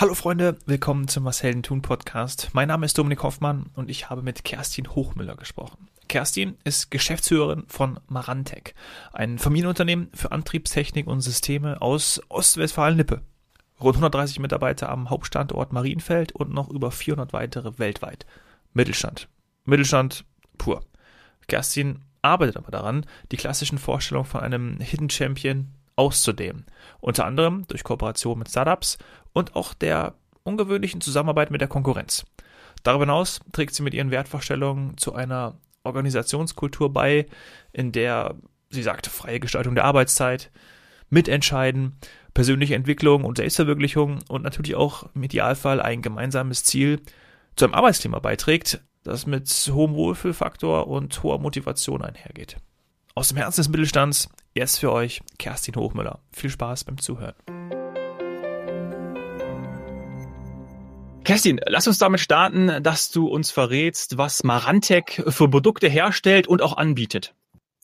[0.00, 2.50] Hallo Freunde, willkommen zum Was Helden tun Podcast.
[2.52, 5.88] Mein Name ist Dominik Hoffmann und ich habe mit Kerstin Hochmüller gesprochen.
[6.06, 8.76] Kerstin ist Geschäftsführerin von Marantec,
[9.12, 13.22] ein Familienunternehmen für Antriebstechnik und Systeme aus Ostwestfalen-Lippe.
[13.80, 18.24] Rund 130 Mitarbeiter am Hauptstandort Marienfeld und noch über 400 weitere weltweit.
[18.74, 19.28] Mittelstand.
[19.64, 20.24] Mittelstand
[20.58, 20.84] pur.
[21.48, 26.64] Kerstin arbeitet aber daran, die klassischen Vorstellungen von einem Hidden Champion auszudehnen.
[27.00, 28.98] Unter anderem durch Kooperation mit Startups
[29.32, 32.24] und auch der ungewöhnlichen Zusammenarbeit mit der Konkurrenz.
[32.82, 37.26] Darüber hinaus trägt sie mit ihren Wertvorstellungen zu einer Organisationskultur bei,
[37.72, 38.36] in der
[38.70, 40.50] sie sagt, freie Gestaltung der Arbeitszeit,
[41.10, 41.96] Mitentscheiden,
[42.34, 47.00] persönliche Entwicklung und Selbstverwirklichung und natürlich auch im Idealfall ein gemeinsames Ziel
[47.56, 52.56] zu einem Arbeitsklima beiträgt, das mit hohem Wohlfühlfaktor und hoher Motivation einhergeht.
[53.14, 56.20] Aus dem Herzen des Mittelstands, jetzt für euch Kerstin Hochmüller.
[56.32, 57.34] Viel Spaß beim Zuhören.
[61.28, 66.62] Kerstin, lass uns damit starten, dass du uns verrätst, was Marantec für Produkte herstellt und
[66.62, 67.34] auch anbietet.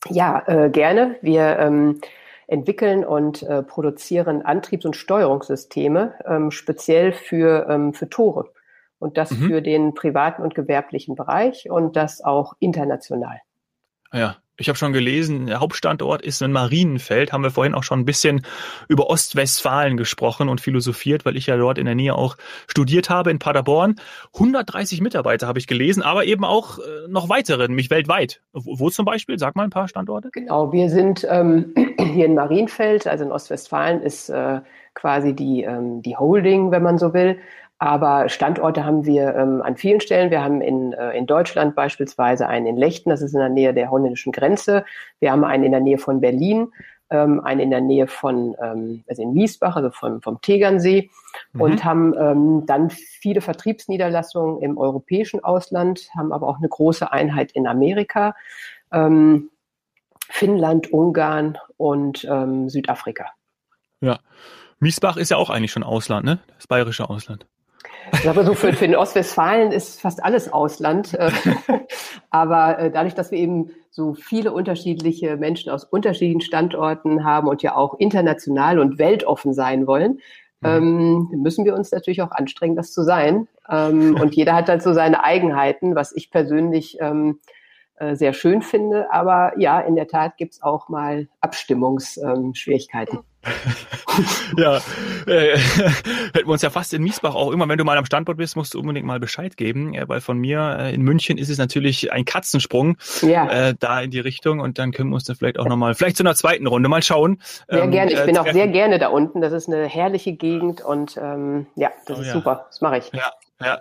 [0.09, 1.17] Ja, äh, gerne.
[1.21, 2.01] Wir ähm,
[2.47, 8.51] entwickeln und äh, produzieren Antriebs- und Steuerungssysteme ähm, speziell für, ähm, für Tore.
[8.97, 9.47] Und das mhm.
[9.47, 13.41] für den privaten und gewerblichen Bereich und das auch international.
[14.11, 17.33] Ja, ich habe schon gelesen, der Hauptstandort ist in Marienfeld.
[17.33, 18.45] Haben wir vorhin auch schon ein bisschen
[18.87, 23.31] über Ostwestfalen gesprochen und philosophiert, weil ich ja dort in der Nähe auch studiert habe
[23.31, 23.95] in Paderborn.
[24.33, 28.41] 130 Mitarbeiter habe ich gelesen, aber eben auch äh, noch weitere, nämlich weltweit.
[28.53, 29.37] Wo, zum Beispiel?
[29.37, 30.29] Sag mal ein paar Standorte.
[30.31, 34.61] Genau, wir sind ähm, hier in Marienfeld, also in Ostwestfalen ist äh,
[34.93, 37.37] quasi die, ähm, die Holding, wenn man so will.
[37.77, 40.31] Aber Standorte haben wir ähm, an vielen Stellen.
[40.31, 43.73] Wir haben in, äh, in Deutschland beispielsweise einen in Lechten, das ist in der Nähe
[43.73, 44.85] der holländischen Grenze.
[45.19, 46.71] Wir haben einen in der Nähe von Berlin,
[47.09, 51.09] ähm, einen in der Nähe von, ähm, also in Miesbach, also vom, vom Tegernsee.
[51.51, 51.61] Mhm.
[51.61, 57.51] Und haben ähm, dann viele Vertriebsniederlassungen im europäischen Ausland, haben aber auch eine große Einheit
[57.51, 58.35] in Amerika,
[58.93, 59.49] ähm,
[60.29, 63.25] Finnland, Ungarn und ähm, Südafrika.
[63.99, 64.19] Ja.
[64.79, 66.39] Miesbach ist ja auch eigentlich schon Ausland, ne?
[66.55, 67.45] Das bayerische Ausland.
[68.13, 71.13] Ich glaube, so für, für den Ostwestfalen ist fast alles Ausland.
[71.13, 71.31] Äh,
[72.29, 77.63] aber äh, dadurch, dass wir eben so viele unterschiedliche Menschen aus unterschiedlichen Standorten haben und
[77.63, 80.19] ja auch international und weltoffen sein wollen,
[80.61, 81.29] mhm.
[81.31, 83.47] ähm, müssen wir uns natürlich auch anstrengen, das zu sein.
[83.69, 87.39] Ähm, und jeder hat halt so seine Eigenheiten, was ich persönlich ähm,
[87.95, 89.11] äh, sehr schön finde.
[89.11, 93.19] Aber ja, in der Tat gibt's auch mal Abstimmungsschwierigkeiten.
[94.57, 94.77] ja,
[95.27, 95.57] äh,
[96.33, 98.55] hätten wir uns ja fast in Miesbach auch immer, wenn du mal am Standort bist,
[98.55, 101.57] musst du unbedingt mal Bescheid geben, äh, weil von mir äh, in München ist es
[101.57, 103.49] natürlich ein Katzensprung ja.
[103.49, 106.17] äh, da in die Richtung und dann können wir uns da vielleicht auch nochmal, vielleicht
[106.17, 107.41] zu einer zweiten Runde mal schauen.
[107.67, 110.33] Sehr ähm, gerne, ich äh, bin auch sehr gerne da unten, das ist eine herrliche
[110.33, 112.33] Gegend und ähm, ja, das oh, ist ja.
[112.33, 113.11] super, das mache ich.
[113.13, 113.79] Ja, ja.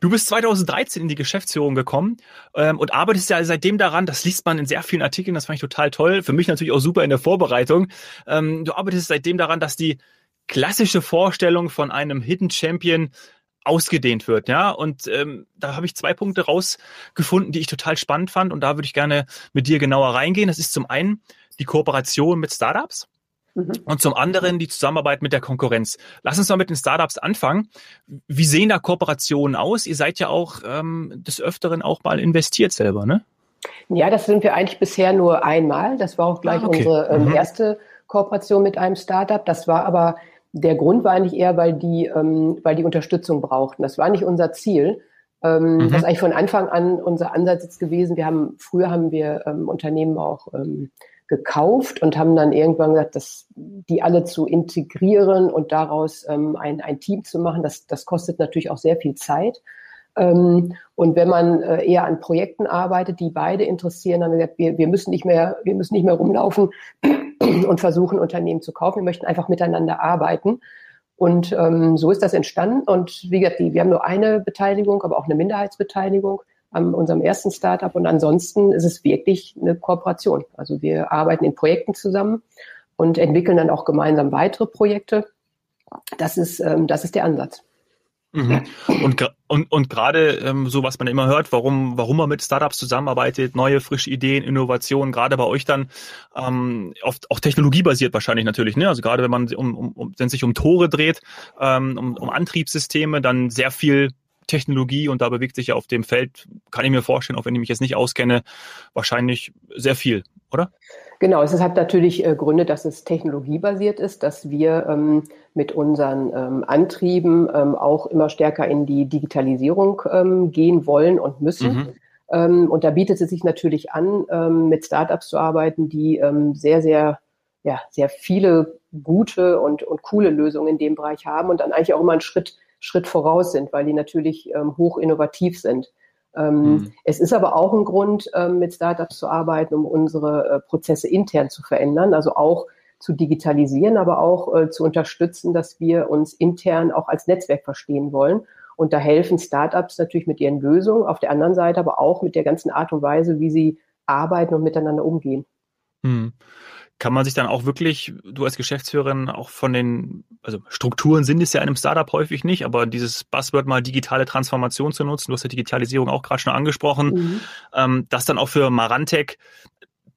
[0.00, 2.18] Du bist 2013 in die Geschäftsführung gekommen
[2.54, 5.56] ähm, und arbeitest ja seitdem daran, das liest man in sehr vielen Artikeln, das fand
[5.56, 7.88] ich total toll, für mich natürlich auch super in der Vorbereitung.
[8.26, 9.98] Ähm, du arbeitest seitdem daran, dass die
[10.46, 13.10] klassische Vorstellung von einem Hidden Champion
[13.64, 14.70] ausgedehnt wird, ja.
[14.70, 18.76] Und ähm, da habe ich zwei Punkte rausgefunden, die ich total spannend fand und da
[18.76, 19.24] würde ich gerne
[19.54, 20.48] mit dir genauer reingehen.
[20.48, 21.22] Das ist zum einen
[21.58, 23.08] die Kooperation mit Startups.
[23.54, 23.72] Mhm.
[23.84, 25.96] Und zum anderen die Zusammenarbeit mit der Konkurrenz.
[26.22, 27.68] Lass uns mal mit den Startups anfangen.
[28.26, 29.86] Wie sehen da Kooperationen aus?
[29.86, 33.24] Ihr seid ja auch ähm, des Öfteren auch mal investiert selber, ne?
[33.88, 35.96] Ja, das sind wir eigentlich bisher nur einmal.
[35.96, 36.78] Das war auch gleich ah, okay.
[36.78, 37.34] unsere ähm, mhm.
[37.34, 39.44] erste Kooperation mit einem Startup.
[39.44, 40.16] Das war aber
[40.52, 43.82] der Grund war eigentlich eher, weil die, ähm, weil die Unterstützung brauchten.
[43.82, 45.00] Das war nicht unser Ziel.
[45.42, 45.88] Ähm, mhm.
[45.90, 48.16] Das ist eigentlich von Anfang an unser Ansatz jetzt gewesen.
[48.16, 50.90] Wir haben früher haben wir ähm, Unternehmen auch ähm,
[51.28, 56.80] gekauft und haben dann irgendwann gesagt, dass die alle zu integrieren und daraus ähm, ein,
[56.80, 59.62] ein Team zu machen, das, das kostet natürlich auch sehr viel Zeit.
[60.16, 64.46] Ähm, und wenn man äh, eher an Projekten arbeitet, die beide interessieren, dann haben wir
[64.46, 66.70] gesagt, wir, wir müssen nicht mehr, wir müssen nicht mehr rumlaufen
[67.40, 69.00] und versuchen, Unternehmen zu kaufen.
[69.00, 70.60] Wir möchten einfach miteinander arbeiten.
[71.16, 72.82] Und ähm, so ist das entstanden.
[72.88, 76.42] Und wie gesagt, die, wir haben nur eine Beteiligung, aber auch eine Minderheitsbeteiligung
[76.74, 77.94] an unserem ersten Startup.
[77.94, 80.44] Und ansonsten ist es wirklich eine Kooperation.
[80.56, 82.42] Also wir arbeiten in Projekten zusammen
[82.96, 85.26] und entwickeln dann auch gemeinsam weitere Projekte.
[86.18, 87.62] Das ist, ähm, das ist der Ansatz.
[88.34, 88.62] Mhm.
[88.88, 92.76] Und, und, und gerade ähm, so, was man immer hört, warum, warum man mit Startups
[92.78, 95.88] zusammenarbeitet, neue, frische Ideen, Innovationen, gerade bei euch dann
[96.34, 98.88] ähm, oft auch technologiebasiert wahrscheinlich natürlich, ne?
[98.88, 101.20] Also gerade wenn man um, um, wenn sich um Tore dreht,
[101.60, 104.10] ähm, um, um Antriebssysteme, dann sehr viel
[104.46, 107.54] Technologie und da bewegt sich ja auf dem Feld, kann ich mir vorstellen, auch wenn
[107.54, 108.42] ich mich jetzt nicht auskenne,
[108.92, 110.70] wahrscheinlich sehr viel, oder?
[111.20, 115.22] Genau, es hat natürlich äh, Gründe, dass es technologiebasiert ist, dass wir ähm,
[115.54, 121.40] mit unseren ähm, Antrieben ähm, auch immer stärker in die Digitalisierung ähm, gehen wollen und
[121.40, 121.74] müssen.
[121.74, 121.88] Mhm.
[122.30, 126.20] Ähm, und da bietet es sich natürlich an, ähm, mit Startups zu arbeiten, die
[126.52, 127.20] sehr, sehr,
[127.62, 131.94] ja, sehr viele gute und, und coole Lösungen in dem Bereich haben und dann eigentlich
[131.94, 135.90] auch immer einen Schritt, Schritt voraus sind, weil die natürlich hoch innovativ sind.
[136.36, 136.92] Ähm, mhm.
[137.04, 141.08] Es ist aber auch ein Grund, ähm, mit Startups zu arbeiten, um unsere äh, Prozesse
[141.08, 142.66] intern zu verändern, also auch
[142.98, 148.12] zu digitalisieren, aber auch äh, zu unterstützen, dass wir uns intern auch als Netzwerk verstehen
[148.12, 148.42] wollen.
[148.76, 152.34] Und da helfen Startups natürlich mit ihren Lösungen, auf der anderen Seite aber auch mit
[152.34, 155.44] der ganzen Art und Weise, wie sie arbeiten und miteinander umgehen.
[156.02, 156.32] Mhm
[156.98, 161.42] kann man sich dann auch wirklich, du als Geschäftsführerin, auch von den, also Strukturen sind
[161.42, 165.30] es ja in einem Startup häufig nicht, aber dieses Buzzword mal digitale Transformation zu nutzen,
[165.30, 167.40] du hast ja Digitalisierung auch gerade schon angesprochen, mhm.
[167.74, 169.38] ähm, das dann auch für Marantec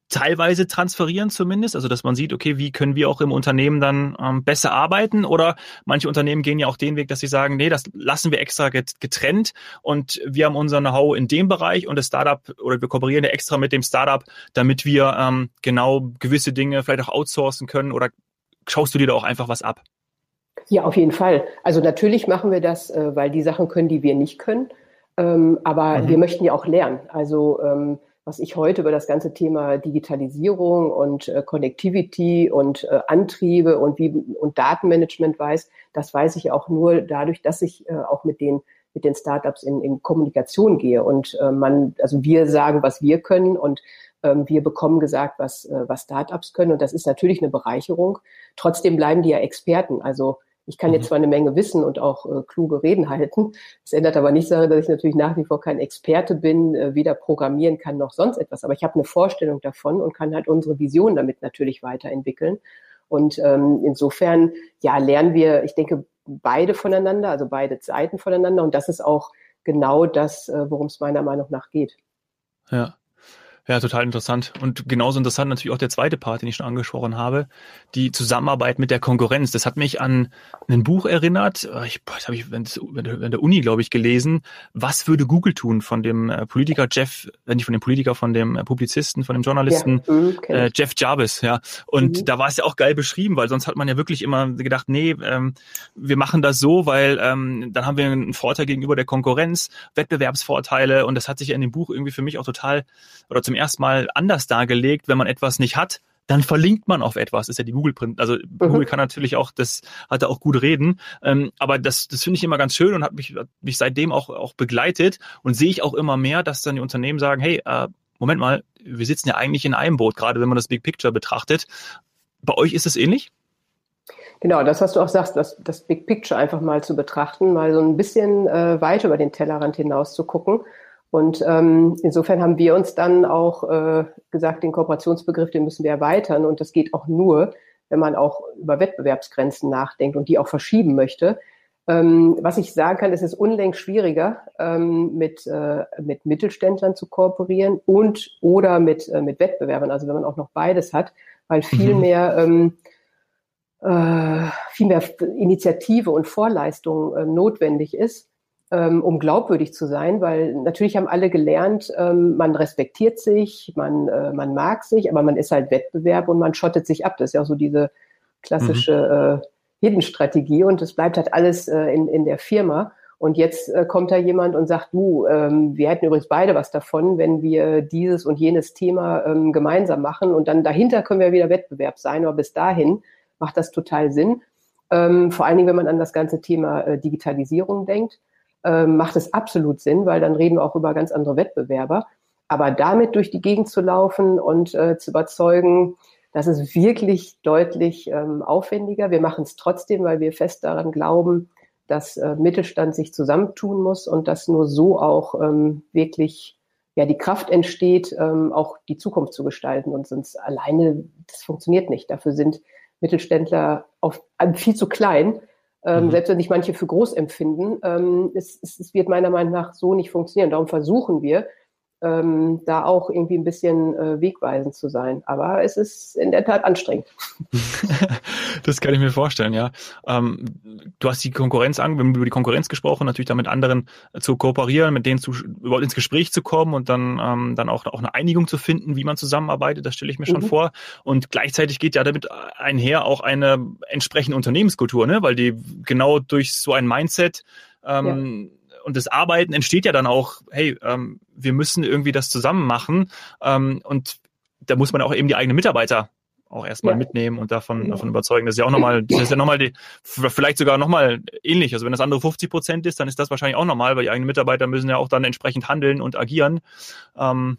[0.10, 4.16] teilweise transferieren zumindest, also dass man sieht, okay, wie können wir auch im Unternehmen dann
[4.20, 5.56] ähm, besser arbeiten oder
[5.86, 8.70] manche Unternehmen gehen ja auch den Weg, dass sie sagen, nee, das lassen wir extra
[8.70, 13.24] getrennt und wir haben unser Know-how in dem Bereich und das Startup oder wir kooperieren
[13.24, 14.24] ja extra mit dem Startup,
[14.54, 18.10] damit wir ähm, genau gewisse Dinge vielleicht auch outsourcen können oder
[18.68, 19.82] schaust du dir da auch einfach was ab?
[20.70, 21.46] Ja, auf jeden Fall.
[21.64, 24.70] Also natürlich machen wir das, äh, weil die Sachen können, die wir nicht können.
[25.18, 26.08] Ähm, aber mhm.
[26.10, 27.00] wir möchten ja auch lernen.
[27.10, 33.00] Also ähm, was ich heute über das ganze Thema Digitalisierung und äh, Connectivity und äh,
[33.08, 37.94] Antriebe und wie und Datenmanagement weiß, das weiß ich auch nur dadurch, dass ich äh,
[37.94, 38.60] auch mit den
[38.94, 41.06] mit den Startups in, in Kommunikation gehe.
[41.06, 43.82] Und äh, man also wir sagen, was wir können und
[44.24, 46.74] ähm, wir bekommen gesagt, was äh, was Startups können.
[46.74, 48.20] Und das ist natürlich eine Bereicherung.
[48.58, 51.08] Trotzdem bleiben die ja Experten, also ich kann jetzt mhm.
[51.08, 53.54] zwar eine Menge wissen und auch äh, kluge Reden halten.
[53.84, 56.94] Es ändert aber nicht daran, dass ich natürlich nach wie vor kein Experte bin, äh,
[56.94, 58.64] weder programmieren kann noch sonst etwas.
[58.64, 62.60] Aber ich habe eine Vorstellung davon und kann halt unsere Vision damit natürlich weiterentwickeln.
[63.08, 68.64] Und ähm, insofern, ja, lernen wir, ich denke, beide voneinander, also beide Seiten voneinander.
[68.64, 69.32] Und das ist auch
[69.64, 71.96] genau das, äh, worum es meiner Meinung nach geht.
[72.70, 72.97] Ja.
[73.68, 74.54] Ja, total interessant.
[74.62, 77.48] Und genauso interessant natürlich auch der zweite Part, den ich schon angesprochen habe,
[77.96, 79.52] die Zusammenarbeit mit der Konkurrenz.
[79.52, 80.32] Das hat mich an
[80.70, 84.42] ein Buch erinnert, ich, boah, das habe ich während der Uni, glaube ich, gelesen.
[84.74, 88.16] Was würde Google tun von dem äh, Politiker Jeff, wenn äh, nicht von dem Politiker,
[88.16, 91.60] von dem äh, Publizisten, von dem Journalisten ja, mhm, äh, Jeff Jarvis, ja.
[91.88, 92.26] Und mhm.
[92.26, 94.88] da war es ja auch geil beschrieben, weil sonst hat man ja wirklich immer gedacht,
[94.88, 95.56] nee, ähm,
[95.94, 101.06] wir machen das so, weil ähm, dann haben wir einen Vorteil gegenüber der Konkurrenz, Wettbewerbsvorteile
[101.06, 102.86] und das hat sich ja in dem Buch irgendwie für mich auch total
[103.30, 107.50] oder zum erstmal anders dargelegt, wenn man etwas nicht hat, dann verlinkt man auf etwas.
[107.50, 108.20] Ist ja die Google Print.
[108.20, 108.60] Also mhm.
[108.60, 111.00] Google kann natürlich auch, das hat er auch gut reden.
[111.24, 114.12] Ähm, aber das, das finde ich immer ganz schön und hat mich, hat mich seitdem
[114.12, 117.62] auch, auch begleitet und sehe ich auch immer mehr, dass dann die Unternehmen sagen, hey,
[117.66, 117.88] äh,
[118.20, 121.12] Moment mal, wir sitzen ja eigentlich in einem Boot, gerade wenn man das Big Picture
[121.12, 121.66] betrachtet.
[122.42, 123.32] Bei euch ist es ähnlich?
[124.40, 127.74] Genau, das, was du auch sagst, das, das Big Picture einfach mal zu betrachten, mal
[127.74, 130.62] so ein bisschen äh, weiter über den Tellerrand hinaus zu gucken
[131.10, 135.92] und ähm, insofern haben wir uns dann auch äh, gesagt, den Kooperationsbegriff, den müssen wir
[135.92, 136.46] erweitern.
[136.46, 137.54] Und das geht auch nur,
[137.90, 141.40] wenn man auch über Wettbewerbsgrenzen nachdenkt und die auch verschieben möchte.
[141.88, 147.08] Ähm, was ich sagen kann, es ist unlängst schwieriger, ähm, mit, äh, mit Mittelständlern zu
[147.08, 151.14] kooperieren und oder mit, äh, mit Wettbewerbern, also wenn man auch noch beides hat,
[151.48, 152.02] weil viel mhm.
[152.02, 152.78] mehr ähm,
[153.80, 155.02] äh, viel mehr
[155.38, 158.37] Initiative und Vorleistung äh, notwendig ist ähm,
[159.00, 164.34] um glaubwürdig zu sein, weil natürlich haben alle gelernt, ähm, man respektiert sich, man, äh,
[164.34, 167.16] man mag sich, aber man ist halt Wettbewerb und man schottet sich ab.
[167.18, 167.92] Das ist ja auch so diese
[168.42, 169.42] klassische mhm.
[169.42, 169.48] äh,
[169.88, 172.92] Hidden-Strategie und es bleibt halt alles äh, in, in der Firma.
[173.20, 177.18] Und jetzt kommt da jemand und sagt, du, ähm, wir hätten übrigens beide was davon,
[177.18, 181.50] wenn wir dieses und jenes Thema ähm, gemeinsam machen und dann dahinter können wir wieder
[181.50, 183.02] Wettbewerb sein, aber bis dahin
[183.40, 184.44] macht das total Sinn.
[184.92, 188.20] Ähm, vor allen Dingen, wenn man an das ganze Thema Digitalisierung denkt
[188.68, 192.06] ähm, macht es absolut Sinn, weil dann reden wir auch über ganz andere Wettbewerber.
[192.50, 195.96] Aber damit durch die Gegend zu laufen und äh, zu überzeugen,
[196.34, 199.10] das ist wirklich deutlich ähm, aufwendiger.
[199.10, 201.50] Wir machen es trotzdem, weil wir fest daran glauben,
[201.88, 206.58] dass äh, Mittelstand sich zusammentun muss und dass nur so auch ähm, wirklich
[206.96, 209.92] ja die Kraft entsteht, ähm, auch die Zukunft zu gestalten.
[209.92, 212.10] Und sonst alleine, das funktioniert nicht.
[212.10, 212.62] Dafür sind
[213.00, 214.22] Mittelständler auf,
[214.56, 215.40] viel zu klein
[215.88, 216.12] ähm, mhm.
[216.12, 219.74] Selbst wenn sich manche für groß empfinden, ähm, es, es, es, wird meiner Meinung nach
[219.74, 220.52] so nicht funktionieren.
[220.52, 221.48] Darum versuchen wir,
[222.02, 225.24] ähm, da auch irgendwie ein bisschen äh, wegweisend zu sein.
[225.26, 227.08] Aber es ist in der Tat anstrengend.
[228.64, 229.72] das kann ich mir vorstellen, ja.
[230.06, 230.46] Ähm,
[231.00, 233.90] du hast die Konkurrenz an, wir haben über die Konkurrenz gesprochen, natürlich da mit anderen
[234.14, 237.70] äh, zu kooperieren, mit denen zu, überhaupt ins Gespräch zu kommen und dann, ähm, dann
[237.70, 240.48] auch, auch eine Einigung zu finden, wie man zusammenarbeitet, das stelle ich mir schon mhm.
[240.48, 240.72] vor.
[241.04, 242.28] Und gleichzeitig geht ja damit
[242.58, 245.24] einher auch eine entsprechende Unternehmenskultur, ne?
[245.24, 247.44] weil die genau durch so ein Mindset
[247.84, 248.57] ähm, ja
[248.88, 253.12] und das Arbeiten entsteht ja dann auch, hey, ähm, wir müssen irgendwie das zusammen machen.
[253.42, 254.16] Ähm, und
[254.62, 256.10] da muss man auch eben die eigenen Mitarbeiter
[256.48, 256.98] auch erstmal ja.
[256.98, 258.46] mitnehmen und davon, davon überzeugen.
[258.46, 261.74] Das ist ja auch nochmal, das ist ja nochmal die, vielleicht sogar nochmal ähnlich.
[261.74, 264.10] Also wenn das andere 50 Prozent ist, dann ist das wahrscheinlich auch normal, weil die
[264.10, 266.62] eigenen Mitarbeiter müssen ja auch dann entsprechend handeln und agieren.
[267.18, 267.58] Ähm,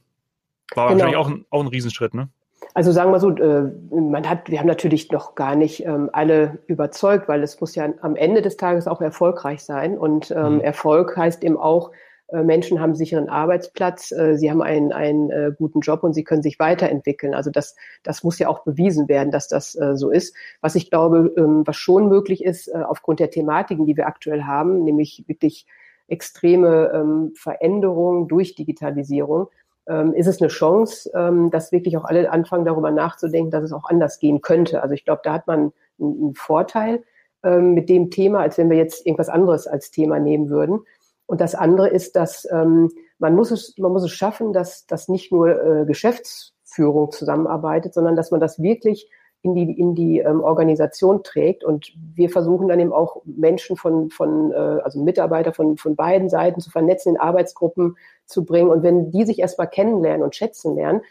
[0.75, 0.95] war genau.
[0.95, 2.31] wahrscheinlich auch ein, auch ein Riesenschritt, ne?
[2.79, 6.61] Also sagen wir so, äh, man hat, wir haben natürlich noch gar nicht ähm, alle
[6.69, 9.99] überzeugt, weil es muss ja am Ende des Tages auch erfolgreich sein.
[9.99, 10.61] Und ähm, mhm.
[10.61, 11.91] Erfolg heißt eben auch,
[12.29, 16.45] äh, Menschen haben sicheren Arbeitsplatz, äh, sie haben einen, einen guten Job und sie können
[16.45, 17.35] sich weiterentwickeln.
[17.35, 20.37] Also das, das muss ja auch bewiesen werden, dass das so ist.
[20.61, 24.85] Was ich glaube, ähm, was schon möglich ist, aufgrund der Thematiken, die wir aktuell haben,
[24.85, 25.67] nämlich wirklich
[26.07, 29.49] extreme Veränderungen durch Digitalisierung,
[29.88, 33.73] ähm, ist es eine Chance, ähm, dass wirklich auch alle anfangen, darüber nachzudenken, dass es
[33.73, 34.83] auch anders gehen könnte.
[34.83, 37.02] Also ich glaube, da hat man einen, einen Vorteil
[37.42, 40.80] ähm, mit dem Thema, als wenn wir jetzt irgendwas anderes als Thema nehmen würden.
[41.26, 45.09] Und das andere ist, dass ähm, man muss es, man muss es schaffen, dass, dass
[45.09, 49.11] nicht nur äh, Geschäftsführung zusammenarbeitet, sondern dass man das wirklich
[49.42, 51.64] in die, in die ähm, Organisation trägt.
[51.64, 56.28] Und wir versuchen dann eben auch Menschen von, von äh, also Mitarbeiter von, von beiden
[56.28, 58.71] Seiten zu vernetzen, in Arbeitsgruppen zu bringen.
[58.71, 61.02] Und wenn die sich erstmal kennenlernen und schätzen lernen,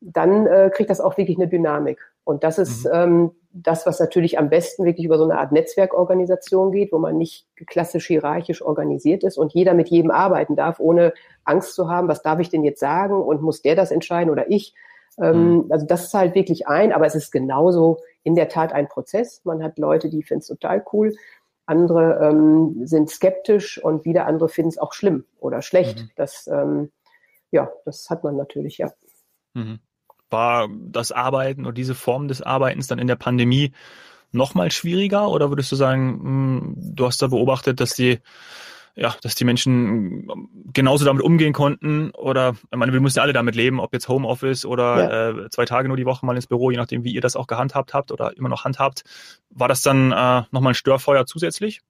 [0.00, 1.98] dann äh, kriegt das auch wirklich eine Dynamik.
[2.24, 2.90] Und das ist mhm.
[2.92, 7.18] ähm, das, was natürlich am besten wirklich über so eine Art Netzwerkorganisation geht, wo man
[7.18, 11.12] nicht klassisch hierarchisch organisiert ist und jeder mit jedem arbeiten darf, ohne
[11.44, 14.50] Angst zu haben, was darf ich denn jetzt sagen und muss der das entscheiden oder
[14.50, 14.74] ich,
[15.18, 15.66] mhm.
[15.70, 19.40] Also das halt wirklich ein, aber es ist genauso in der Tat ein Prozess.
[19.44, 21.14] Man hat Leute, die finden es total cool,
[21.66, 26.00] andere ähm, sind skeptisch und wieder andere finden es auch schlimm oder schlecht.
[26.00, 26.10] Mhm.
[26.16, 26.90] Das, ähm,
[27.50, 28.92] ja, das hat man natürlich, ja.
[29.54, 29.78] Mhm.
[30.30, 33.72] War das Arbeiten oder diese Form des Arbeitens dann in der Pandemie
[34.32, 38.18] noch mal schwieriger oder würdest du sagen, mh, hm, du hast da beobachtet, dass die
[38.94, 40.28] ja, dass die Menschen
[40.72, 44.08] genauso damit umgehen konnten oder, ich meine, wir mussten ja alle damit leben, ob jetzt
[44.08, 45.44] Homeoffice oder ja.
[45.44, 47.46] äh, zwei Tage nur die Woche mal ins Büro, je nachdem, wie ihr das auch
[47.46, 49.04] gehandhabt habt oder immer noch handhabt.
[49.50, 51.80] War das dann äh, nochmal ein Störfeuer zusätzlich?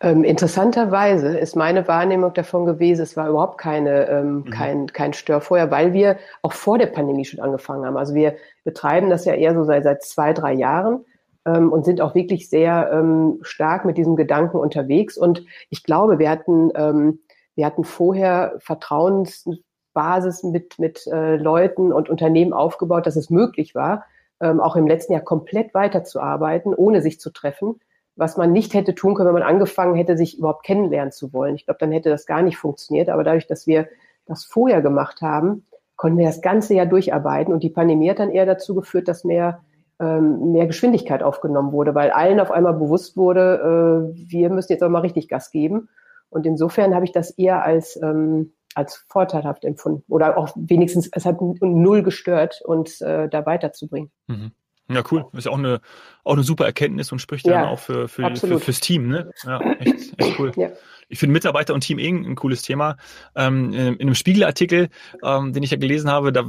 [0.00, 4.50] Ähm, interessanterweise ist meine Wahrnehmung davon gewesen, es war überhaupt keine, ähm, mhm.
[4.50, 7.96] kein, kein Störfeuer, weil wir auch vor der Pandemie schon angefangen haben.
[7.96, 11.04] Also wir betreiben das ja eher so seit, seit zwei, drei Jahren
[11.44, 15.16] ähm, und sind auch wirklich sehr ähm, stark mit diesem Gedanken unterwegs.
[15.16, 17.20] Und ich glaube, wir hatten, ähm,
[17.54, 24.04] wir hatten vorher Vertrauensbasis mit, mit äh, Leuten und Unternehmen aufgebaut, dass es möglich war,
[24.40, 27.80] ähm, auch im letzten Jahr komplett weiterzuarbeiten, ohne sich zu treffen,
[28.16, 31.54] was man nicht hätte tun können, wenn man angefangen hätte, sich überhaupt kennenlernen zu wollen.
[31.56, 33.08] Ich glaube, dann hätte das gar nicht funktioniert.
[33.08, 33.88] Aber dadurch, dass wir
[34.26, 37.52] das vorher gemacht haben, konnten wir das ganze Jahr durcharbeiten.
[37.52, 39.60] Und die Pandemie hat dann eher dazu geführt, dass mehr
[40.00, 44.82] ähm, mehr Geschwindigkeit aufgenommen wurde, weil allen auf einmal bewusst wurde, äh, wir müssen jetzt
[44.82, 45.88] auch mal richtig Gas geben.
[46.30, 51.24] Und insofern habe ich das eher als, ähm, als vorteilhaft empfunden oder auch wenigstens, es
[51.24, 54.10] hat null gestört, uns äh, da weiterzubringen.
[54.26, 54.50] Mhm.
[54.88, 55.26] Ja, cool.
[55.32, 55.80] Ist ja auch eine,
[56.24, 59.08] auch eine super Erkenntnis und spricht ja, dann auch für, für, für, fürs Team.
[59.08, 59.30] Ne?
[59.44, 60.52] Ja, echt, echt cool.
[60.56, 60.70] Ja
[61.08, 62.96] ich finde Mitarbeiter und Team eh ein cooles Thema.
[63.34, 64.88] Ähm, in, in einem Spiegelartikel,
[65.22, 66.44] ähm, den ich ja gelesen habe, da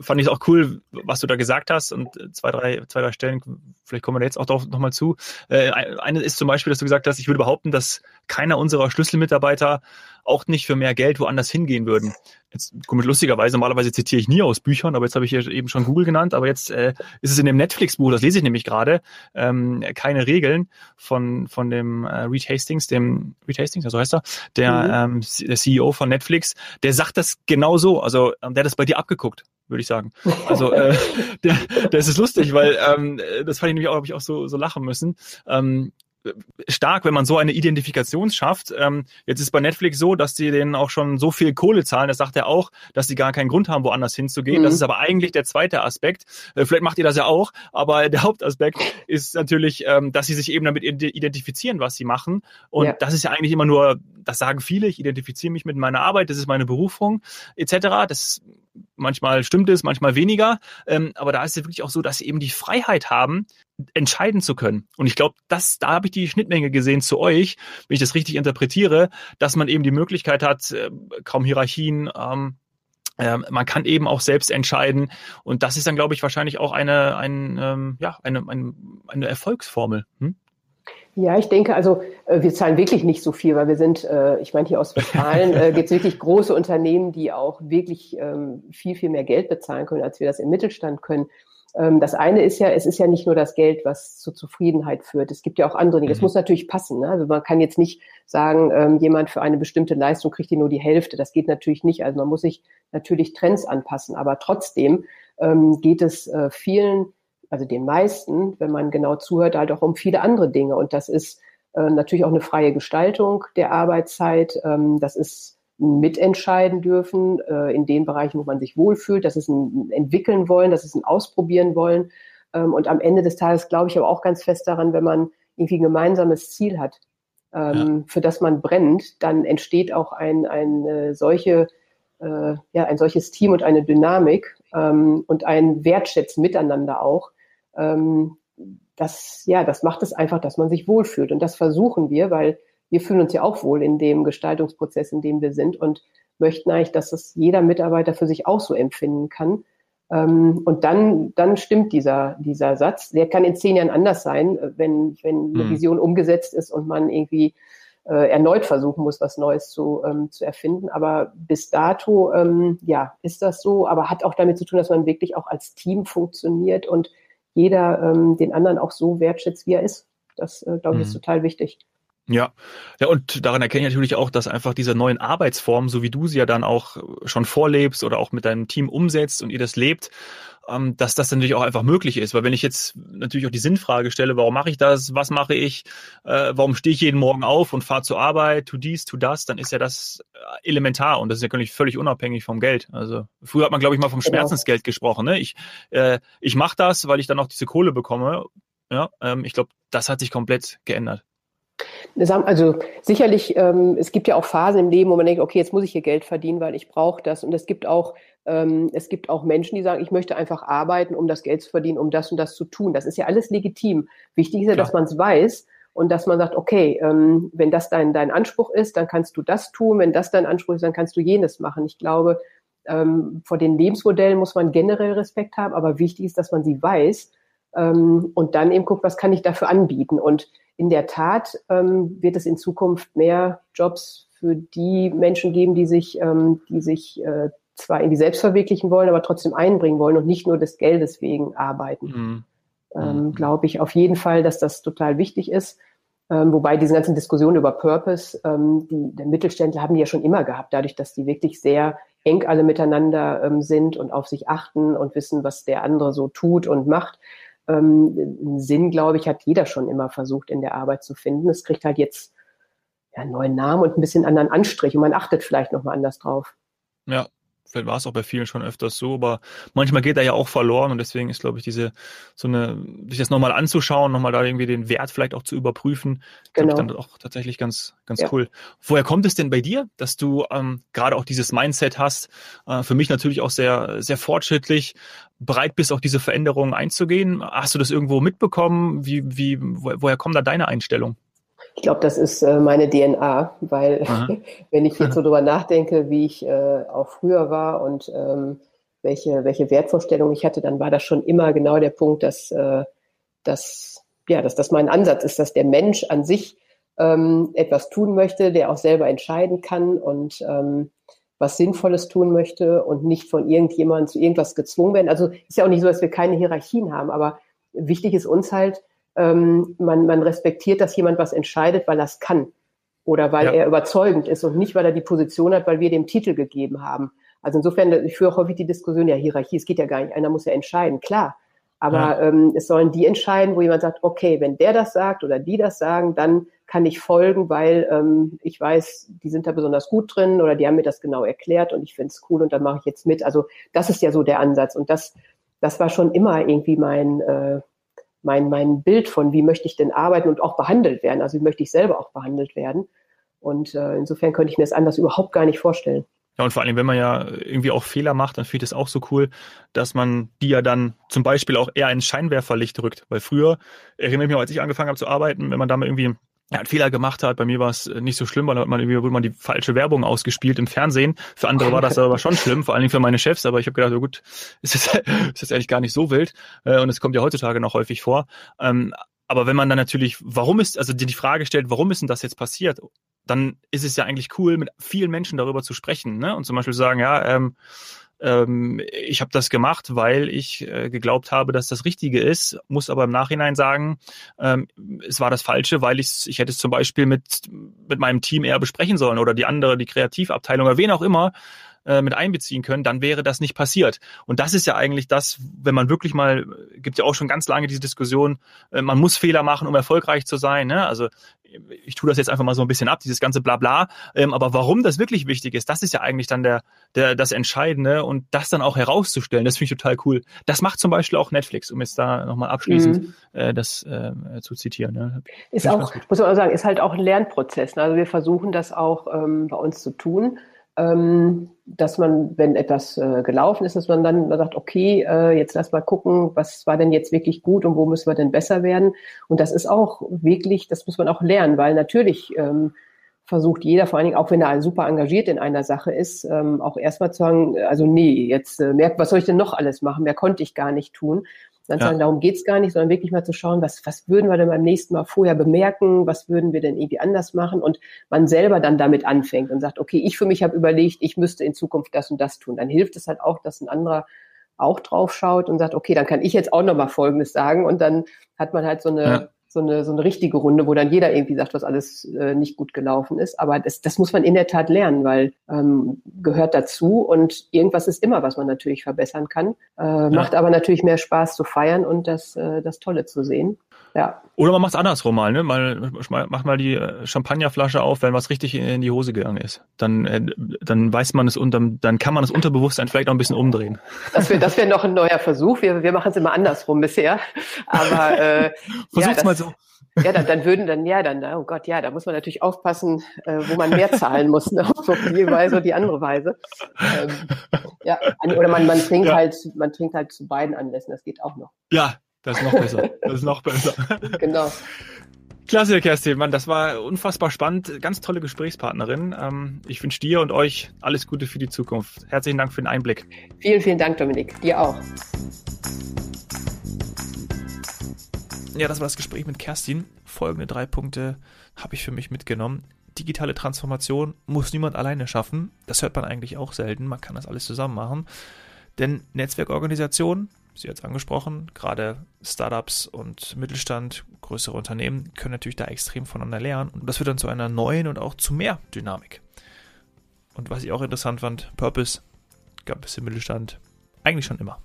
[0.00, 3.12] fand ich es auch cool, was du da gesagt hast und zwei, drei, zwei, drei
[3.12, 3.40] Stellen,
[3.84, 5.16] vielleicht kommen wir da jetzt auch noch mal zu.
[5.48, 8.90] Äh, eine ist zum Beispiel, dass du gesagt hast, ich würde behaupten, dass keiner unserer
[8.90, 9.82] Schlüsselmitarbeiter
[10.24, 12.12] auch nicht für mehr Geld woanders hingehen würden.
[12.52, 15.46] Jetzt komme ich lustigerweise, normalerweise zitiere ich nie aus Büchern, aber jetzt habe ich hier
[15.48, 18.44] eben schon Google genannt, aber jetzt äh, ist es in dem Netflix-Buch, das lese ich
[18.44, 19.02] nämlich gerade,
[19.34, 24.22] ähm, keine Regeln von, von dem äh, Reed Hastings, dem Reed Hastings, so heißt er,
[24.56, 25.16] der, mhm.
[25.16, 28.76] ähm, der CEO von Netflix, der sagt das genau so, also ähm, der hat das
[28.76, 30.12] bei dir abgeguckt würde ich sagen.
[30.46, 30.96] Also äh,
[31.44, 31.56] der,
[31.90, 34.56] das ist lustig, weil ähm, das fand ich nämlich auch, habe ich auch so, so
[34.56, 35.16] lachen müssen.
[35.46, 35.92] Ähm,
[36.68, 38.72] stark, wenn man so eine Identifikation schafft.
[38.76, 42.08] Ähm, jetzt ist bei Netflix so, dass die denen auch schon so viel Kohle zahlen,
[42.08, 44.60] das sagt er auch, dass sie gar keinen Grund haben, woanders hinzugehen.
[44.60, 44.64] Mhm.
[44.64, 46.24] Das ist aber eigentlich der zweite Aspekt.
[46.54, 50.34] Äh, vielleicht macht ihr das ja auch, aber der Hauptaspekt ist natürlich, ähm, dass sie
[50.34, 52.42] sich eben damit identifizieren, was sie machen.
[52.70, 52.92] Und ja.
[52.92, 56.30] das ist ja eigentlich immer nur, das sagen viele, ich identifiziere mich mit meiner Arbeit,
[56.30, 57.22] das ist meine Berufung,
[57.56, 58.06] etc.
[58.08, 58.42] Das
[58.96, 60.58] manchmal stimmt es, manchmal weniger.
[60.86, 63.46] Ähm, aber da ist es wirklich auch so, dass sie eben die Freiheit haben,
[63.94, 64.88] entscheiden zu können.
[64.96, 67.56] Und ich glaube, das, da habe ich die Schnittmenge gesehen zu euch,
[67.88, 70.90] wenn ich das richtig interpretiere, dass man eben die Möglichkeit hat, äh,
[71.24, 72.56] kaum Hierarchien, ähm,
[73.18, 75.10] ähm, man kann eben auch selbst entscheiden
[75.42, 78.74] und das ist dann, glaube ich, wahrscheinlich auch eine, ein, ähm, ja, eine, eine,
[79.08, 80.04] eine Erfolgsformel.
[80.18, 80.36] Hm?
[81.18, 84.38] Ja, ich denke, also äh, wir zahlen wirklich nicht so viel, weil wir sind, äh,
[84.40, 88.64] ich meine, hier aus Westfalen äh, gibt es wirklich große Unternehmen, die auch wirklich ähm,
[88.70, 91.30] viel, viel mehr Geld bezahlen können, als wir das im Mittelstand können.
[91.74, 95.04] Ähm, das eine ist ja, es ist ja nicht nur das Geld, was zur Zufriedenheit
[95.04, 95.30] führt.
[95.30, 96.12] Es gibt ja auch andere Dinge.
[96.12, 96.26] Es mhm.
[96.26, 97.00] muss natürlich passen.
[97.00, 97.08] Ne?
[97.08, 100.68] Also man kann jetzt nicht sagen, ähm, jemand für eine bestimmte Leistung kriegt hier nur
[100.68, 101.16] die Hälfte.
[101.16, 102.04] Das geht natürlich nicht.
[102.04, 104.16] Also man muss sich natürlich Trends anpassen.
[104.16, 105.04] Aber trotzdem
[105.82, 107.12] geht es vielen,
[107.50, 110.76] also den meisten, wenn man genau zuhört, halt auch um viele andere Dinge.
[110.76, 111.40] Und das ist
[111.74, 114.58] äh, natürlich auch eine freie Gestaltung der Arbeitszeit.
[114.64, 119.48] Ähm, das ist mitentscheiden dürfen äh, in den Bereichen, wo man sich wohlfühlt, dass es
[119.48, 122.10] ein entwickeln wollen, dass es ein ausprobieren wollen.
[122.54, 125.30] Ähm, und am Ende des Tages glaube ich aber auch ganz fest daran, wenn man
[125.56, 126.98] irgendwie ein gemeinsames Ziel hat,
[127.52, 128.04] ähm, ja.
[128.06, 131.66] für das man brennt, dann entsteht auch ein, ein solche,
[132.20, 137.32] äh, ja, ein solches Team und eine Dynamik ähm, und ein Wertschätzen miteinander auch.
[137.76, 138.36] Ähm,
[138.96, 141.32] das, ja, das macht es einfach, dass man sich wohlfühlt.
[141.32, 142.58] Und das versuchen wir, weil
[142.90, 146.02] wir fühlen uns ja auch wohl in dem Gestaltungsprozess, in dem wir sind und
[146.38, 149.64] möchten eigentlich, dass es jeder Mitarbeiter für sich auch so empfinden kann.
[150.10, 153.10] Ähm, und dann, dann stimmt dieser, dieser Satz.
[153.10, 155.70] Der kann in zehn Jahren anders sein, wenn, wenn eine hm.
[155.70, 157.54] Vision umgesetzt ist und man irgendwie
[158.04, 160.88] äh, erneut versuchen muss, was Neues zu, ähm, zu erfinden.
[160.88, 164.90] Aber bis dato, ähm, ja, ist das so, aber hat auch damit zu tun, dass
[164.90, 167.10] man wirklich auch als Team funktioniert und
[167.56, 170.06] jeder ähm, den anderen auch so wertschätzt, wie er ist.
[170.36, 171.22] Das, äh, glaube ich, ist hm.
[171.22, 171.78] total wichtig.
[172.28, 172.52] Ja,
[173.00, 176.26] ja, und daran erkenne ich natürlich auch, dass einfach diese neuen Arbeitsformen, so wie du
[176.26, 179.76] sie ja dann auch schon vorlebst oder auch mit deinem Team umsetzt und ihr das
[179.76, 180.10] lebt,
[180.68, 182.34] ähm, dass das natürlich auch einfach möglich ist.
[182.34, 185.54] Weil wenn ich jetzt natürlich auch die Sinnfrage stelle, warum mache ich das, was mache
[185.54, 185.84] ich,
[186.24, 189.44] äh, warum stehe ich jeden Morgen auf und fahre zur Arbeit, tu dies, tu das,
[189.44, 192.88] dann ist ja das äh, elementar und das ist ja völlig, unabhängig vom Geld.
[192.92, 194.30] Also früher hat man, glaube ich, mal vom genau.
[194.30, 195.26] Schmerzensgeld gesprochen.
[195.26, 195.38] Ne?
[195.38, 195.54] Ich,
[195.90, 198.44] äh, ich mache das, weil ich dann auch diese Kohle bekomme.
[198.90, 201.24] Ja, ähm, ich glaube, das hat sich komplett geändert.
[202.18, 205.72] Also sicherlich, ähm, es gibt ja auch Phasen im Leben, wo man denkt, okay, jetzt
[205.72, 207.44] muss ich hier Geld verdienen, weil ich brauche das.
[207.44, 208.14] Und es gibt auch,
[208.48, 211.98] es gibt auch Menschen, die sagen, ich möchte einfach arbeiten, um das Geld zu verdienen,
[211.98, 212.92] um das und das zu tun.
[212.92, 214.08] Das ist ja alles legitim.
[214.36, 214.86] Wichtig ist ja, Klar.
[214.86, 218.70] dass man es weiß und dass man sagt, okay, ähm, wenn das dein, dein Anspruch
[218.70, 219.98] ist, dann kannst du das tun.
[219.98, 221.86] Wenn das dein Anspruch ist, dann kannst du jenes machen.
[221.86, 222.38] Ich glaube,
[222.86, 226.80] ähm, vor den Lebensmodellen muss man generell Respekt haben, aber wichtig ist, dass man sie
[226.80, 227.32] weiß
[227.74, 230.20] ähm, und dann eben guckt, was kann ich dafür anbieten.
[230.20, 235.74] Und in der Tat ähm, wird es in Zukunft mehr Jobs für die Menschen geben,
[235.74, 239.98] die sich, ähm, die sich äh, zwar in die selbst verwirklichen wollen, aber trotzdem einbringen
[239.98, 242.06] wollen und nicht nur des Geldes wegen arbeiten.
[242.06, 242.44] Mhm.
[242.94, 243.32] Ähm, mhm.
[243.32, 245.78] Glaube ich auf jeden Fall, dass das total wichtig ist.
[246.28, 250.24] Ähm, wobei diese ganzen Diskussionen über Purpose, ähm, die der Mittelständler haben die ja schon
[250.24, 254.48] immer gehabt, dadurch, dass die wirklich sehr eng alle miteinander ähm, sind und auf sich
[254.48, 257.20] achten und wissen, was der andere so tut und macht
[257.68, 261.48] ähm, einen Sinn, glaube ich, hat jeder schon immer versucht in der Arbeit zu finden.
[261.48, 262.32] Es kriegt halt jetzt
[263.14, 266.18] ja, einen neuen Namen und ein bisschen anderen Anstrich und man achtet vielleicht nochmal anders
[266.18, 266.56] drauf.
[267.06, 267.28] Ja,
[267.66, 269.40] vielleicht war es auch bei vielen schon öfters so, aber
[269.74, 271.92] manchmal geht er ja auch verloren und deswegen ist, glaube ich, diese,
[272.34, 276.22] so eine, sich das nochmal anzuschauen, nochmal da irgendwie den Wert vielleicht auch zu überprüfen,
[276.52, 276.68] genau.
[276.68, 278.28] ich dann auch tatsächlich ganz, ganz ja.
[278.32, 278.48] cool.
[278.80, 282.28] Woher kommt es denn bei dir, dass du ähm, gerade auch dieses Mindset hast,
[282.66, 284.94] äh, für mich natürlich auch sehr, sehr fortschrittlich,
[285.38, 287.42] bereit bist, auch diese Veränderungen einzugehen?
[287.44, 289.04] Hast du das irgendwo mitbekommen?
[289.04, 291.16] Wie, wie, woher kommt da deine Einstellung?
[291.76, 294.00] Ich glaube, das ist äh, meine DNA, weil
[294.70, 298.60] wenn ich jetzt so drüber nachdenke, wie ich äh, auch früher war und ähm,
[299.02, 302.84] welche, welche Wertvorstellungen ich hatte, dann war das schon immer genau der Punkt, dass, äh,
[303.44, 306.58] dass, ja, dass das mein Ansatz ist, dass der Mensch an sich
[306.98, 310.90] ähm, etwas tun möchte, der auch selber entscheiden kann und ähm,
[311.38, 315.08] was Sinnvolles tun möchte und nicht von irgendjemandem zu irgendwas gezwungen werden.
[315.08, 317.38] Also ist ja auch nicht so, dass wir keine Hierarchien haben, aber
[317.72, 318.82] wichtig ist uns halt,
[319.16, 322.52] ähm, man, man respektiert, dass jemand was entscheidet, weil er es kann
[323.04, 323.52] oder weil ja.
[323.52, 326.82] er überzeugend ist und nicht, weil er die Position hat, weil wir dem Titel gegeben
[326.82, 327.12] haben.
[327.40, 330.14] Also insofern, ich führe auch häufig die Diskussion, ja, Hierarchie, es geht ja gar nicht,
[330.14, 331.36] einer muss ja entscheiden, klar.
[331.78, 332.20] Aber ja.
[332.20, 335.56] ähm, es sollen die entscheiden, wo jemand sagt, okay, wenn der das sagt oder die
[335.56, 340.16] das sagen, dann kann ich folgen, weil ähm, ich weiß, die sind da besonders gut
[340.16, 342.62] drin oder die haben mir das genau erklärt und ich finde es cool und dann
[342.62, 343.22] mache ich jetzt mit.
[343.22, 345.14] Also das ist ja so der Ansatz und das,
[345.60, 347.60] das war schon immer irgendwie mein, äh,
[348.22, 351.22] mein, mein Bild von, wie möchte ich denn arbeiten und auch behandelt werden.
[351.22, 352.88] Also wie möchte ich selber auch behandelt werden.
[353.40, 356.04] Und äh, insofern könnte ich mir das anders überhaupt gar nicht vorstellen.
[356.38, 358.88] Ja, und vor allem, wenn man ja irgendwie auch Fehler macht, dann ich es auch
[358.88, 359.30] so cool,
[359.72, 363.06] dass man die ja dann zum Beispiel auch eher ins Scheinwerferlicht rückt.
[363.08, 363.58] Weil früher,
[363.96, 366.14] erinnere ich mich auch, als ich angefangen habe zu arbeiten, wenn man da mal irgendwie
[366.50, 367.36] er hat Fehler gemacht hat.
[367.36, 369.32] Bei mir war es nicht so schlimm, weil da hat man irgendwie wurde man die
[369.32, 371.16] falsche Werbung ausgespielt im Fernsehen.
[371.34, 373.46] Für andere war das aber schon schlimm, vor allen Dingen für meine Chefs.
[373.46, 374.22] Aber ich habe gedacht, so gut,
[374.62, 376.34] ist das, ist das eigentlich gar nicht so wild.
[376.64, 378.26] Äh, und es kommt ja heutzutage noch häufig vor.
[378.60, 378.94] Ähm,
[379.28, 382.22] aber wenn man dann natürlich, warum ist, also die Frage stellt, warum ist denn das
[382.22, 382.78] jetzt passiert?
[383.26, 386.34] Dann ist es ja eigentlich cool, mit vielen Menschen darüber zu sprechen, ne?
[386.36, 387.56] Und zum Beispiel sagen, ja, ähm,
[388.20, 392.88] ähm, ich habe das gemacht, weil ich äh, geglaubt habe, dass das Richtige ist, muss
[392.88, 393.98] aber im Nachhinein sagen,
[394.38, 394.68] ähm,
[395.06, 397.42] es war das Falsche, weil ich ich hätte es zum Beispiel mit
[397.88, 401.32] mit meinem Team eher besprechen sollen oder die andere, die Kreativabteilung oder wen auch immer
[401.86, 403.98] äh, mit einbeziehen können, dann wäre das nicht passiert.
[404.26, 406.44] Und das ist ja eigentlich das, wenn man wirklich mal,
[406.76, 408.38] gibt ja auch schon ganz lange diese Diskussion,
[408.72, 410.66] äh, man muss Fehler machen, um erfolgreich zu sein.
[410.66, 410.86] Ne?
[410.86, 411.08] Also
[411.84, 413.88] ich tue das jetzt einfach mal so ein bisschen ab, dieses ganze Blabla.
[414.14, 416.62] Ähm, aber warum das wirklich wichtig ist, das ist ja eigentlich dann der,
[416.94, 420.22] der, das Entscheidende und das dann auch herauszustellen, das finde ich total cool.
[420.44, 423.14] Das macht zum Beispiel auch Netflix, um jetzt da nochmal abschließend mhm.
[423.32, 424.94] äh, das äh, zu zitieren.
[424.94, 425.22] Ne?
[425.50, 427.76] Ist auch, muss man auch sagen, ist halt auch ein Lernprozess.
[427.76, 427.82] Ne?
[427.82, 430.38] Also wir versuchen das auch ähm, bei uns zu tun
[430.76, 435.72] dass man, wenn etwas äh, gelaufen ist, dass man dann sagt, okay, äh, jetzt lass
[435.72, 438.92] mal gucken, was war denn jetzt wirklich gut und wo müssen wir denn besser werden.
[439.28, 442.74] Und das ist auch wirklich, das muss man auch lernen, weil natürlich ähm,
[443.24, 446.60] versucht jeder, vor allen Dingen auch wenn er super engagiert in einer Sache ist, ähm,
[446.60, 449.82] auch erstmal zu sagen, also nee, jetzt äh, merkt, was soll ich denn noch alles
[449.82, 450.04] machen?
[450.04, 451.26] Mehr konnte ich gar nicht tun.
[451.66, 451.86] Dann ja.
[451.86, 454.48] sagen, darum geht's gar nicht, sondern wirklich mal zu schauen, was, was würden wir denn
[454.48, 458.60] beim nächsten Mal vorher bemerken, was würden wir denn irgendwie anders machen und man selber
[458.60, 461.94] dann damit anfängt und sagt, okay, ich für mich habe überlegt, ich müsste in Zukunft
[461.94, 462.56] das und das tun.
[462.56, 464.06] Dann hilft es halt auch, dass ein anderer
[464.58, 467.80] auch drauf schaut und sagt, okay, dann kann ich jetzt auch nochmal Folgendes sagen und
[467.80, 468.04] dann
[468.38, 471.14] hat man halt so eine, ja so eine, so eine richtige Runde, wo dann jeder
[471.14, 473.40] irgendwie sagt, was alles äh, nicht gut gelaufen ist.
[473.40, 477.88] Aber das, das muss man in der Tat lernen, weil ähm, gehört dazu und irgendwas
[477.88, 479.54] ist immer, was man natürlich verbessern kann.
[479.78, 480.10] Äh, ja.
[480.10, 483.56] Macht aber natürlich mehr Spaß zu feiern und das, äh, das Tolle zu sehen.
[483.96, 484.20] Ja.
[484.36, 485.42] Oder man macht es andersrum mal, ne?
[485.42, 489.64] Mal, macht mal die äh, Champagnerflasche auf, wenn was richtig in die Hose gegangen ist.
[489.78, 490.20] Dann, äh,
[490.60, 493.78] dann weiß man es unter, dann kann man das Unterbewusstsein vielleicht auch ein bisschen umdrehen.
[494.12, 495.62] Das wäre das wär noch ein neuer Versuch.
[495.62, 497.20] Wir, wir machen es immer andersrum bisher.
[497.66, 498.50] Aber äh,
[498.92, 499.54] Versuch's ja, mal so.
[500.04, 503.02] Ja, dann, dann würden dann, ja, dann, oh Gott, ja, da muss man natürlich aufpassen,
[503.24, 504.68] äh, wo man mehr zahlen muss, ne?
[504.68, 506.36] auf die Weise oder die andere Weise.
[506.78, 507.08] Ähm,
[507.82, 509.14] ja, oder man, man trinkt ja.
[509.14, 511.52] halt, man trinkt halt zu beiden Anlässen, das geht auch noch.
[511.72, 511.94] Ja,
[512.26, 512.90] das ist noch besser.
[513.02, 513.72] Das ist noch besser.
[514.18, 514.50] genau.
[515.46, 517.80] Klasse, Kerstin, Mann, das war unfassbar spannend.
[517.80, 519.14] Ganz tolle Gesprächspartnerin.
[519.16, 522.04] Ähm, ich wünsche dir und euch alles Gute für die Zukunft.
[522.08, 523.06] Herzlichen Dank für den Einblick.
[523.38, 524.40] Vielen, vielen Dank, Dominik.
[524.40, 524.74] Dir auch.
[528.56, 529.84] Ja, das war das Gespräch mit Kerstin.
[530.04, 531.18] Folgende drei Punkte
[531.54, 532.64] habe ich für mich mitgenommen.
[532.98, 535.52] Digitale Transformation muss niemand alleine schaffen.
[535.66, 536.88] Das hört man eigentlich auch selten.
[536.88, 538.06] Man kann das alles zusammen machen.
[538.78, 545.66] Denn Netzwerkorganisationen Sie hat es angesprochen, gerade Startups und Mittelstand, größere Unternehmen können natürlich da
[545.66, 549.20] extrem voneinander lernen und das führt dann zu einer neuen und auch zu mehr Dynamik.
[550.34, 552.00] Und was ich auch interessant fand, Purpose
[552.64, 553.60] gab es im Mittelstand
[554.02, 554.58] eigentlich schon immer.